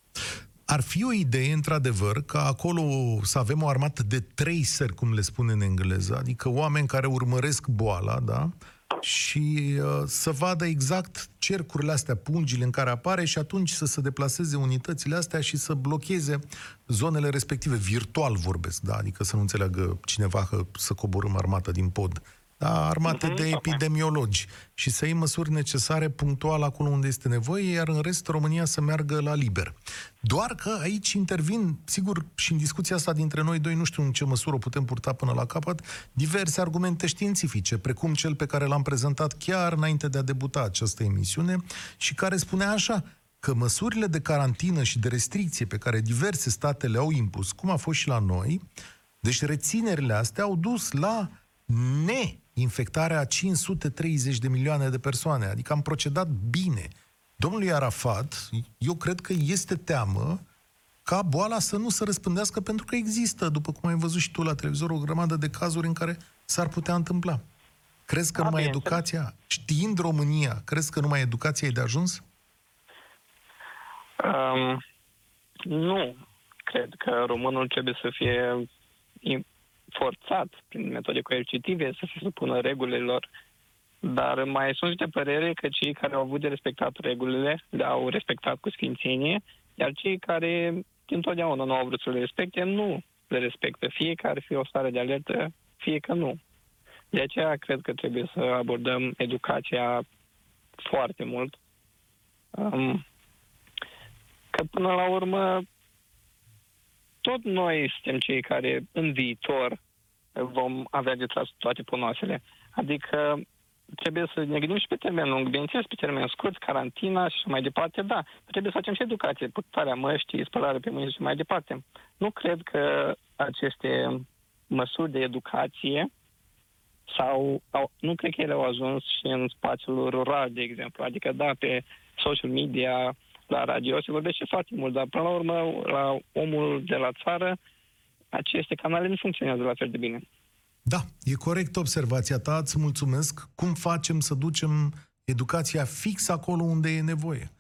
[0.72, 2.84] Ar fi o idee, într-adevăr, ca acolo
[3.24, 7.68] să avem o armată de traceri, cum le spune în engleză, adică oameni care urmăresc
[7.68, 8.50] boala, da?
[9.02, 14.02] Și uh, să vadă exact cercurile astea, pungile în care apare și atunci să se
[14.02, 16.40] deplaseze unitățile astea și să blocheze
[16.88, 17.76] zonele respective.
[17.76, 18.94] Virtual vorbesc, da?
[18.94, 22.22] Adică să nu înțeleagă cineva că să coborâm armata din pod.
[22.62, 23.60] Da, armate Mhm, de tocmai.
[23.65, 28.65] epidemiologi și să iei măsuri necesare punctual acolo unde este nevoie, iar în rest România
[28.65, 29.74] să meargă la liber.
[30.19, 34.12] Doar că aici intervin, sigur, și în discuția asta dintre noi doi, nu știu în
[34.12, 38.65] ce măsură o putem purta până la capăt, diverse argumente științifice, precum cel pe care
[38.65, 41.58] l-am prezentat chiar înainte de a debuta această emisiune
[41.97, 43.04] și care spunea așa,
[43.39, 47.76] că măsurile de carantină și de restricție pe care diverse state le-au impus, cum a
[47.76, 48.62] fost și la noi,
[49.19, 51.30] deci reținerile astea au dus la
[52.54, 55.46] neinfectarea a 530 de milioane de persoane.
[55.46, 56.88] Adică am procedat bine.
[57.36, 60.40] Domnului Arafat, eu cred că este teamă
[61.04, 64.44] ca boala să nu se răspândească pentru că există, după cum ai văzut și tu
[64.44, 67.40] la televizor, o grămadă de cazuri în care s-ar putea întâmpla.
[68.06, 68.98] Crezi că Da, numai bineînțeles.
[69.02, 72.24] educația, știind România, crezi că numai educația e de ajuns?
[74.24, 74.84] Um,
[75.64, 76.16] nu
[76.64, 78.68] cred că românul trebuie să fie
[79.20, 79.46] im-
[79.91, 83.30] forțat prin metode coercitive să se supună regulilor,
[83.99, 88.10] dar mai sunt și de părere că cei care au avut de respectat regulile le-au
[88.10, 89.41] respectat cu sfințenie,
[89.75, 94.27] iar cei care întotdeauna nu au vrut să le respecte, nu le respectă, fie că
[94.27, 96.39] ar fi o stare de alertă, fie că nu.
[97.10, 100.01] De aceea cred că trebuie să abordăm educația
[100.75, 101.56] foarte mult.
[102.49, 103.06] Um,
[104.49, 105.62] că până la urmă
[107.22, 109.80] tot noi suntem cei care în viitor
[110.32, 112.42] vom avea de tras toate ponoasele.
[112.72, 113.42] Adică
[113.96, 117.50] trebuie să ne gândim și pe termen lung, bineînțeles pe termen scurt, carantina și așa
[117.50, 121.36] mai departe, da, trebuie să facem și educație, purtarea măștii, spălare pe mâini și mai
[121.36, 121.84] departe.
[122.18, 124.22] Nu cred că aceste
[124.68, 126.12] măsuri de educație
[127.18, 131.04] sau au, nu cred că ele au ajuns și în spațiul rural, de exemplu.
[131.04, 131.84] Adică, da, pe
[132.18, 133.16] social media,
[133.52, 137.58] la radio se vorbește foarte mult, dar până la urmă, la omul de la țară,
[138.30, 140.20] aceste canale nu funcționează la fel de bine.
[140.82, 143.50] Da, e corect observația ta, îți mulțumesc.
[143.56, 147.52] Cum facem să ducem educația fix acolo unde e nevoie?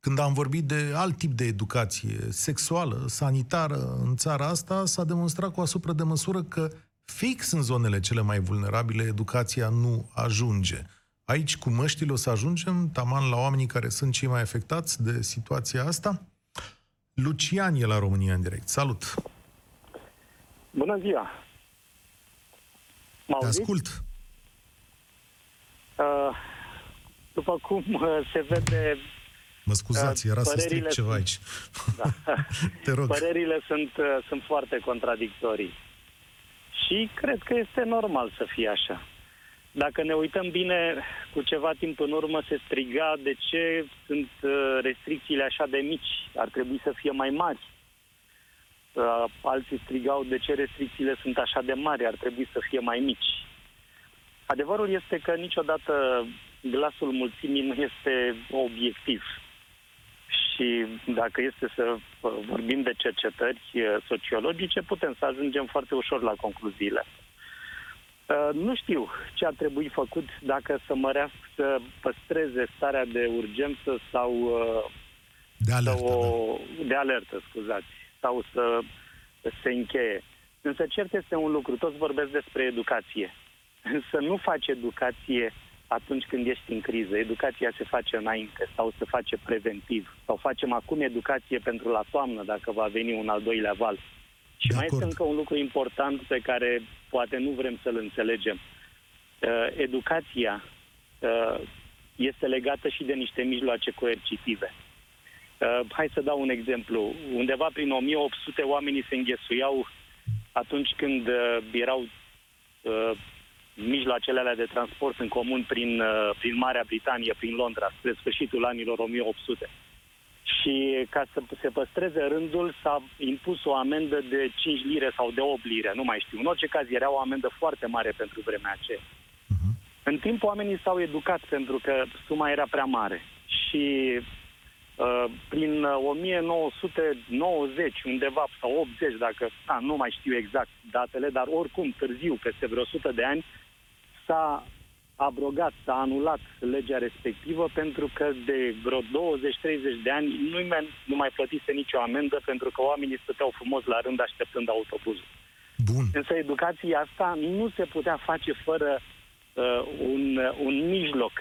[0.00, 5.52] Când am vorbit de alt tip de educație, sexuală, sanitară, în țara asta, s-a demonstrat
[5.52, 6.68] cu asupra de măsură că
[7.04, 10.82] fix în zonele cele mai vulnerabile educația nu ajunge.
[11.26, 15.22] Aici, cu măștile, o să ajungem taman la oamenii care sunt cei mai afectați de
[15.22, 16.22] situația asta?
[17.14, 18.68] Lucian e la România în direct.
[18.68, 19.14] Salut!
[20.70, 21.30] Bună ziua!
[23.26, 23.60] Mă Te auziți?
[23.60, 23.86] ascult!
[25.98, 26.36] Uh,
[27.34, 28.96] după cum uh, se vede,
[29.64, 31.38] Mă scuzați, era să stric ceva sunt- aici.
[31.96, 32.34] Da.
[32.84, 33.06] Te rog.
[33.06, 35.72] Părerile sunt, uh, sunt foarte contradictorii.
[36.86, 39.00] Și cred că este normal să fie așa.
[39.84, 40.94] Dacă ne uităm bine,
[41.32, 46.12] cu ceva timp în urmă se striga de ce sunt uh, restricțiile așa de mici,
[46.36, 47.58] ar trebui să fie mai mari.
[48.92, 52.98] Uh, Alții strigau de ce restricțiile sunt așa de mari, ar trebui să fie mai
[52.98, 53.30] mici.
[54.46, 56.26] Adevărul este că niciodată
[56.60, 59.22] glasul mulțimii nu este obiectiv.
[60.28, 66.22] Și dacă este să uh, vorbim de cercetări uh, sociologice, putem să ajungem foarte ușor
[66.22, 67.04] la concluziile.
[67.06, 67.25] Uh,
[68.52, 74.32] Nu știu ce ar trebui făcut dacă să mărească, să păstreze starea de urgență sau
[74.32, 74.90] uh,
[75.56, 76.84] De să alertă, o, da.
[76.86, 78.80] de alertă, scuzați, sau să
[79.62, 80.22] se încheie.
[80.60, 83.34] Însă cert este un lucru, toți vorbesc despre educație.
[83.94, 85.52] Însă nu faci educație
[85.86, 87.16] atunci când ești în criză.
[87.16, 90.16] Educația se face înainte sau se face preventiv.
[90.24, 93.98] Sau facem acum educație pentru la toamnă, dacă va veni un al doilea val.
[94.56, 95.02] Și De mai acord.
[95.02, 98.58] este încă un lucru important pe care poate nu vrem să-l înțelegem.
[99.40, 100.64] Uh, educația
[101.18, 101.60] uh,
[102.16, 104.72] este legată și de niște mijloace coercitive.
[105.58, 107.14] Uh, hai să dau un exemplu.
[107.34, 109.86] Undeva prin 1800 oamenii se înghesuiau
[110.52, 113.10] atunci când uh, erau uh,
[113.74, 118.64] mijloacele alea de transport în comun prin, uh, prin Marea Britanie, prin Londra, spre sfârșitul
[118.64, 119.70] anilor 1800.
[120.54, 125.40] Și ca să se păstreze rândul s-a impus o amendă de 5 lire sau de
[125.40, 126.38] 8 lire, nu mai știu.
[126.38, 129.00] În orice caz era o amendă foarte mare pentru vremea aceea.
[130.02, 133.22] În timp oamenii s-au educat pentru că suma era prea mare.
[133.46, 134.18] Și
[134.96, 141.46] uh, prin uh, 1990, undeva, sau 80, dacă, a, nu mai știu exact datele, dar
[141.50, 143.44] oricum târziu, peste vreo 100 de ani,
[144.26, 144.66] s-a
[145.16, 149.04] abrogat, s-a anulat legea respectivă pentru că de vreo 20-30
[150.02, 150.58] de ani nu,
[151.04, 155.28] nu mai plătise nicio amendă pentru că oamenii stăteau frumos la rând așteptând autobuzul.
[155.92, 156.04] Bun.
[156.12, 159.80] Însă educația asta nu se putea face fără uh,
[160.12, 160.24] un,
[160.66, 161.32] un mijloc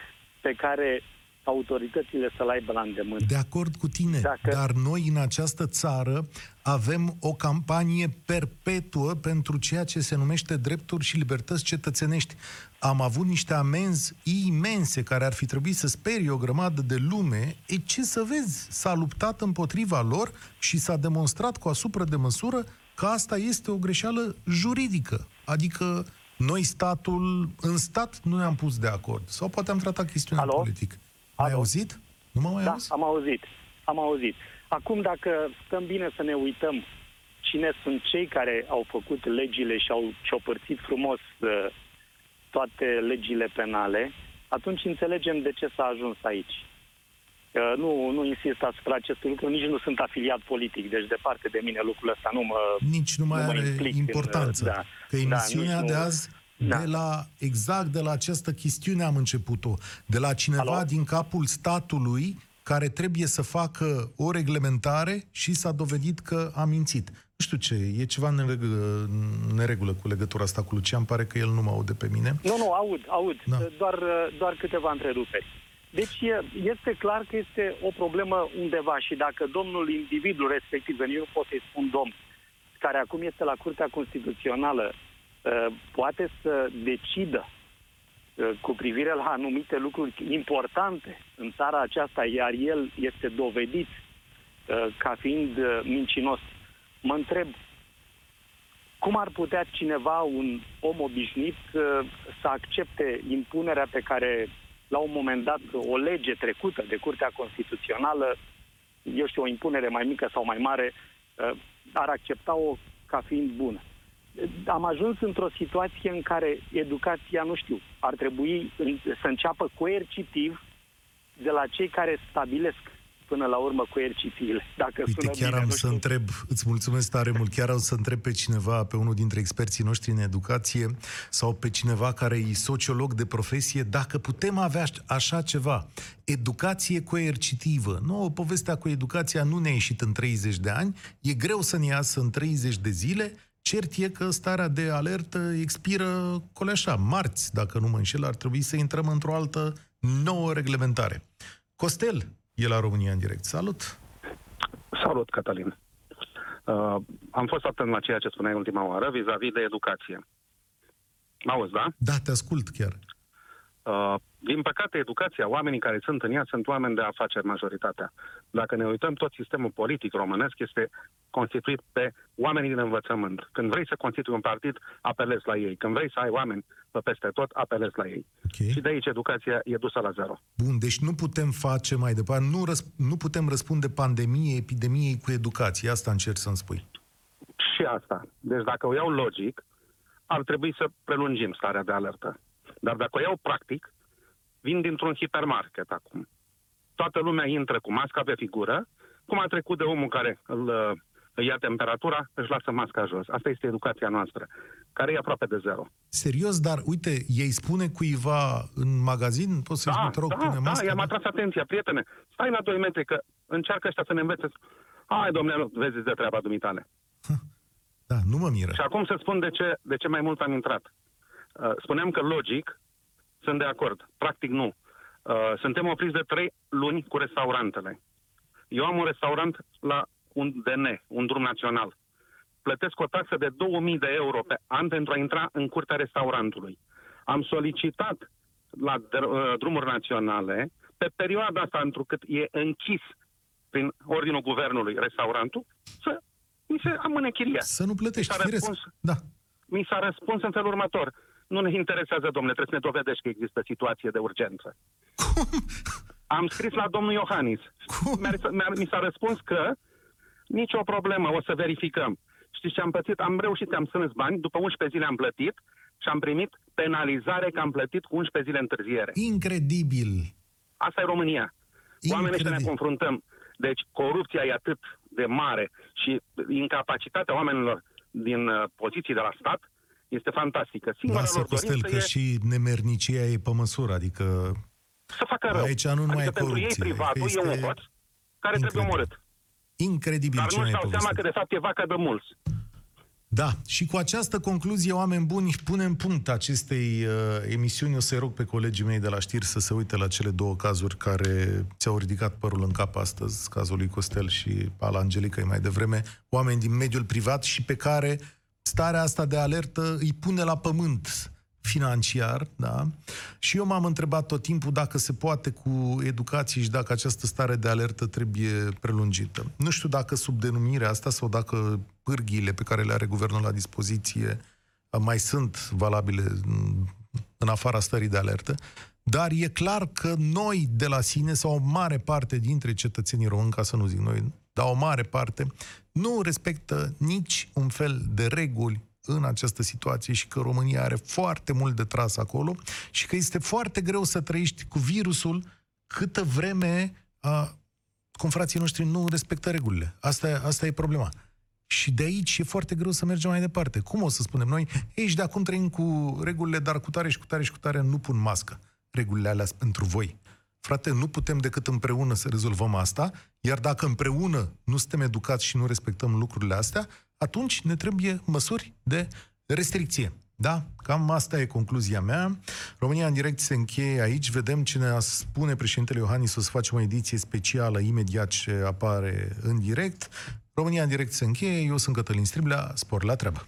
[0.42, 1.04] pe care
[1.44, 3.26] autoritățile să-l aibă la îndemână.
[3.28, 6.28] De acord cu tine, Dacă- dar noi în această țară
[6.62, 12.36] avem o campanie perpetuă pentru ceea ce se numește drepturi și libertăți cetățenești.
[12.92, 14.14] Am avut niște amenzi
[14.48, 17.56] imense care ar fi trebuit să sperie o grămadă de lume.
[17.68, 22.64] E ce să vezi, s-a luptat împotriva lor și s-a demonstrat cu asupra de măsură
[22.96, 25.28] că asta este o greșeală juridică.
[25.46, 26.06] Adică
[26.38, 29.28] noi statul, în stat nu ne-am pus de acord.
[29.28, 30.54] Sau poate am tratat chestiunea Alo?
[30.58, 30.92] politic.
[31.36, 31.56] Ai Alo?
[31.56, 32.00] auzit?
[32.32, 32.92] Nu mă mai Da, auzi?
[32.92, 33.42] am auzit.
[33.84, 34.36] Am auzit.
[34.68, 35.30] Acum, dacă
[35.66, 36.76] stăm bine să ne uităm
[37.40, 41.50] cine sunt cei care au făcut legile și au ciopărțit frumos uh,
[42.56, 44.04] toate legile penale,
[44.58, 46.56] atunci înțelegem de ce s-a ajuns aici.
[46.64, 51.60] Uh, nu, nu insist asupra acestui lucru, nici nu sunt afiliat politic, deci departe de
[51.68, 52.60] mine lucrul ăsta nu mă...
[52.98, 54.64] nici nu mai nu mă are implic în, importanță.
[54.64, 56.78] da, că da, emisiunea nici de nu- azi, Da.
[56.78, 57.08] de la,
[57.50, 59.74] exact de la această chestiune am început-o.
[60.06, 60.86] De la cineva Alo?
[60.94, 62.28] din capul statului
[62.64, 67.12] care trebuie să facă o reglementare și s-a dovedit că a mințit.
[67.38, 69.08] Nu știu ce, e ceva în neregulă,
[69.50, 72.32] în neregulă cu legătura asta cu Lucian, pare că el nu mă aude pe mine.
[72.44, 73.38] Nu, nu, aud, aud.
[73.46, 73.58] Da.
[73.78, 74.00] Doar,
[74.38, 75.46] doar câteva întreruperi.
[75.90, 81.08] Deci e- este clar că este o problemă undeva și dacă domnul individul respectiv, eu
[81.08, 82.14] nu pot să-i spun domn,
[82.80, 89.78] care acum este la Curtea Constituțională, uh, poate să decidă uh, cu privire la anumite
[89.78, 96.40] lucruri importante în țara aceasta, iar el este dovedit uh, ca fiind uh, mincinos,
[97.06, 97.48] mă întreb
[99.00, 101.82] cum ar putea cineva, un om obișnuit, uh,
[102.42, 104.48] să accepte impunerea pe care,
[104.88, 108.36] la un moment dat, o lege trecută de Curtea Constituțională,
[109.04, 111.52] eu știu, o impunere mai mică sau mai mare, uh,
[111.94, 113.80] ar accepta-o ca fiind bună.
[114.66, 120.64] Am ajuns într-o situație în care educația, nu știu, ar trebui în- să înceapă coercitiv
[121.34, 122.95] de la cei care stabilesc
[123.28, 124.64] până la urmă coercitiile.
[124.78, 125.90] Dacă Uite, sună chiar bine, am nu să știu.
[125.90, 129.84] întreb, îți mulțumesc tare mult, chiar am să întreb pe cineva, pe unul dintre experții
[129.84, 130.96] noștri în educație
[131.30, 135.88] sau pe cineva care e sociolog de profesie, dacă putem avea așa ceva,
[136.24, 138.02] educație coercitivă.
[138.06, 141.86] Nu, povestea cu educația nu ne-a ieșit în 30 de ani, e greu să ne
[141.86, 143.34] iasă în 30 de zile,
[143.68, 148.62] Cert e că starea de alertă expiră coleașa, marți, dacă nu mă înșel, ar trebui
[148.62, 149.74] să intrăm într-o altă
[150.24, 151.26] nouă reglementare.
[151.76, 153.44] Costel e la România în direct.
[153.44, 154.00] Salut!
[155.04, 155.78] Salut, Cătălin.
[156.64, 156.96] Uh,
[157.32, 160.28] am fost atent la ceea ce spuneai ultima oară vis-a-vis de educație.
[161.46, 161.88] Mă auzi, da?
[161.98, 163.00] Da, te ascult chiar.
[163.86, 168.14] Uh, din păcate, educația, oamenii care sunt în ea sunt oameni de afaceri majoritatea.
[168.50, 170.90] Dacă ne uităm, tot sistemul politic românesc este
[171.30, 173.50] constituit pe oamenii din învățământ.
[173.52, 175.76] Când vrei să constitui un partid, apelezi la ei.
[175.76, 178.26] Când vrei să ai oameni pe peste tot, apelezi la ei.
[178.46, 178.70] Ok.
[178.72, 180.40] Și de aici educația e dusă la zero.
[180.58, 185.32] Bun, deci nu putem face mai departe, nu, răsp- nu putem răspunde pandemiei, epidemiei cu
[185.32, 185.90] educație.
[185.90, 186.86] Asta încerc să-mi spui.
[187.58, 188.26] Și asta.
[188.40, 189.66] Deci dacă o iau logic,
[190.26, 192.40] ar trebui să prelungim starea de alertă.
[192.88, 193.94] Dar dacă o iau practic,
[194.62, 196.28] vin dintr-un hipermarket acum.
[196.96, 198.88] Toată lumea intră cu masca pe figură,
[199.26, 200.92] cum a trecut de omul care îl, uh,
[201.34, 203.28] îi ia temperatura, își lasă masca jos.
[203.28, 204.48] Asta este educația noastră,
[204.94, 205.84] care e aproape de zero.
[206.10, 208.44] Serios, dar uite, ei spune cuiva
[208.76, 210.86] în magazin, poți să-i spui, te rog, da, pune da, masca.
[210.86, 212.04] i-am atras atenția, prietene.
[212.34, 214.48] Stai la 2 metri, că încearcă ăștia să ne învețe.
[215.06, 216.88] Hai, domnule, vezi de treaba dumitale.
[218.08, 218.72] Da, nu mă miră.
[218.74, 220.94] Și acum să spun de ce, de ce mai mult am intrat.
[221.64, 222.80] Uh, spuneam că logic
[223.44, 224.10] sunt de acord.
[224.18, 224.74] Practic nu.
[225.22, 228.00] Uh, suntem opriți de trei luni cu restaurantele.
[228.68, 231.96] Eu am un restaurant la un DN, un drum național.
[232.62, 236.78] Plătesc o taxă de 2000 de euro pe an pentru a intra în curtea restaurantului.
[237.24, 238.32] Am solicitat
[238.82, 243.02] la dr- uh, drumuri naționale, pe perioada asta, întrucât e închis
[243.70, 245.66] prin ordinul guvernului restaurantul,
[246.04, 246.20] să
[246.68, 247.60] mi se amâne chiria.
[247.62, 248.68] Să nu plătești, Mi s-a firesc.
[248.68, 249.14] răspuns, Da.
[249.66, 251.14] mi s-a răspuns în felul următor.
[251.48, 254.76] Nu ne interesează, domnule, trebuie să ne dovedești că există situație de urgență.
[255.16, 255.66] Cum?
[256.28, 257.60] Am scris la domnul Iohannis.
[257.86, 258.20] Cum?
[258.20, 259.72] Mi-a, mi-a, mi s-a răspuns că
[260.48, 262.20] nicio problemă, o să verificăm.
[262.52, 263.20] Știți ce am plătit?
[263.20, 265.56] Am reușit, am strâns bani, după 11 zile am plătit
[266.02, 269.12] și am primit penalizare că am plătit cu 11 zile întârziere.
[269.14, 270.12] Incredibil.
[270.78, 271.54] Asta e România.
[272.12, 272.66] Oamenii ăștia ne Incredibil.
[272.68, 273.24] confruntăm.
[273.58, 274.80] Deci corupția e atât
[275.10, 279.60] de mare și incapacitatea oamenilor din uh, poziții de la stat
[280.16, 280.96] este fantastică.
[281.00, 284.24] Singura Lasă, lor Costel, dorință că e și nemernicia e pe măsură, adică
[285.06, 285.64] să facă rău.
[285.64, 287.80] Aici nu numai adică e pentru ei corupție, privatul că e un este hoț
[288.40, 288.82] care trebuie incredibil.
[288.82, 289.22] omorât.
[289.76, 291.22] incredibil Dar ce nu-și ne-ai dau seama povestit.
[291.24, 292.28] că de fapt e vaca de mulți.
[293.28, 297.12] Da, și cu această concluzie, oameni buni, punem punct acestei uh,
[297.50, 297.96] emisiuni.
[297.96, 300.56] O să-i rog pe colegii mei de la știri să se uite la cele două
[300.56, 305.60] cazuri care ți-au ridicat părul în cap astăzi, cazul lui Costel și al Angelicăi mai
[305.60, 308.20] devreme, oameni din mediul privat și pe care
[308.68, 312.88] starea asta de alertă îi pune la pământ financiar, da?
[313.40, 317.56] Și eu m-am întrebat tot timpul dacă se poate cu educație și dacă această stare
[317.56, 319.52] de alertă trebuie prelungită.
[319.56, 323.52] Nu știu dacă sub denumirea asta sau dacă pârghiile pe care le are guvernul la
[323.52, 324.40] dispoziție
[324.90, 326.86] uh, mai sunt valabile în-
[327.38, 328.56] în afara stării de alertă,
[329.04, 333.52] dar e clar că noi de la sine, sau o mare parte dintre cetățenii români,
[333.52, 335.48] ca să nu zic noi, dar o mare parte,
[335.96, 341.54] nu respectă nici un fel de reguli în această situație și că România are foarte
[341.54, 342.56] mult de tras acolo
[342.92, 345.44] și că este foarte greu să trăiești cu virusul
[345.88, 347.58] câtă vreme a,
[348.12, 349.96] confrații noștri nu respectă regulile.
[350.00, 351.10] Asta, e- asta e problema.
[351.68, 353.80] Și de aici e foarte greu să mergem mai departe.
[353.80, 354.68] Cum o să spunem noi?
[354.96, 357.58] Ei, și de acum trăim cu regulile, dar cu tare și cu tare și cu
[357.58, 358.60] tare nu pun mască.
[358.90, 360.18] Regulile alea sunt pentru voi.
[360.66, 365.58] Frate, nu putem decât împreună să rezolvăm asta, iar dacă împreună nu suntem educați și
[365.58, 366.88] nu respectăm lucrurile astea,
[367.18, 369.08] atunci ne trebuie măsuri de
[369.46, 370.14] restricție.
[370.36, 370.66] Da?
[370.76, 372.40] Cam asta e concluzia mea.
[372.80, 374.32] România în direct se încheie aici.
[374.32, 376.36] Vedem ce ne spune președintele Iohannis.
[376.36, 380.10] O să facem o ediție specială imediat ce apare în direct.
[380.54, 381.62] România în direct se încheie.
[381.62, 382.72] Eu sunt Cătălin Striblea.
[382.74, 383.48] Spor la treabă.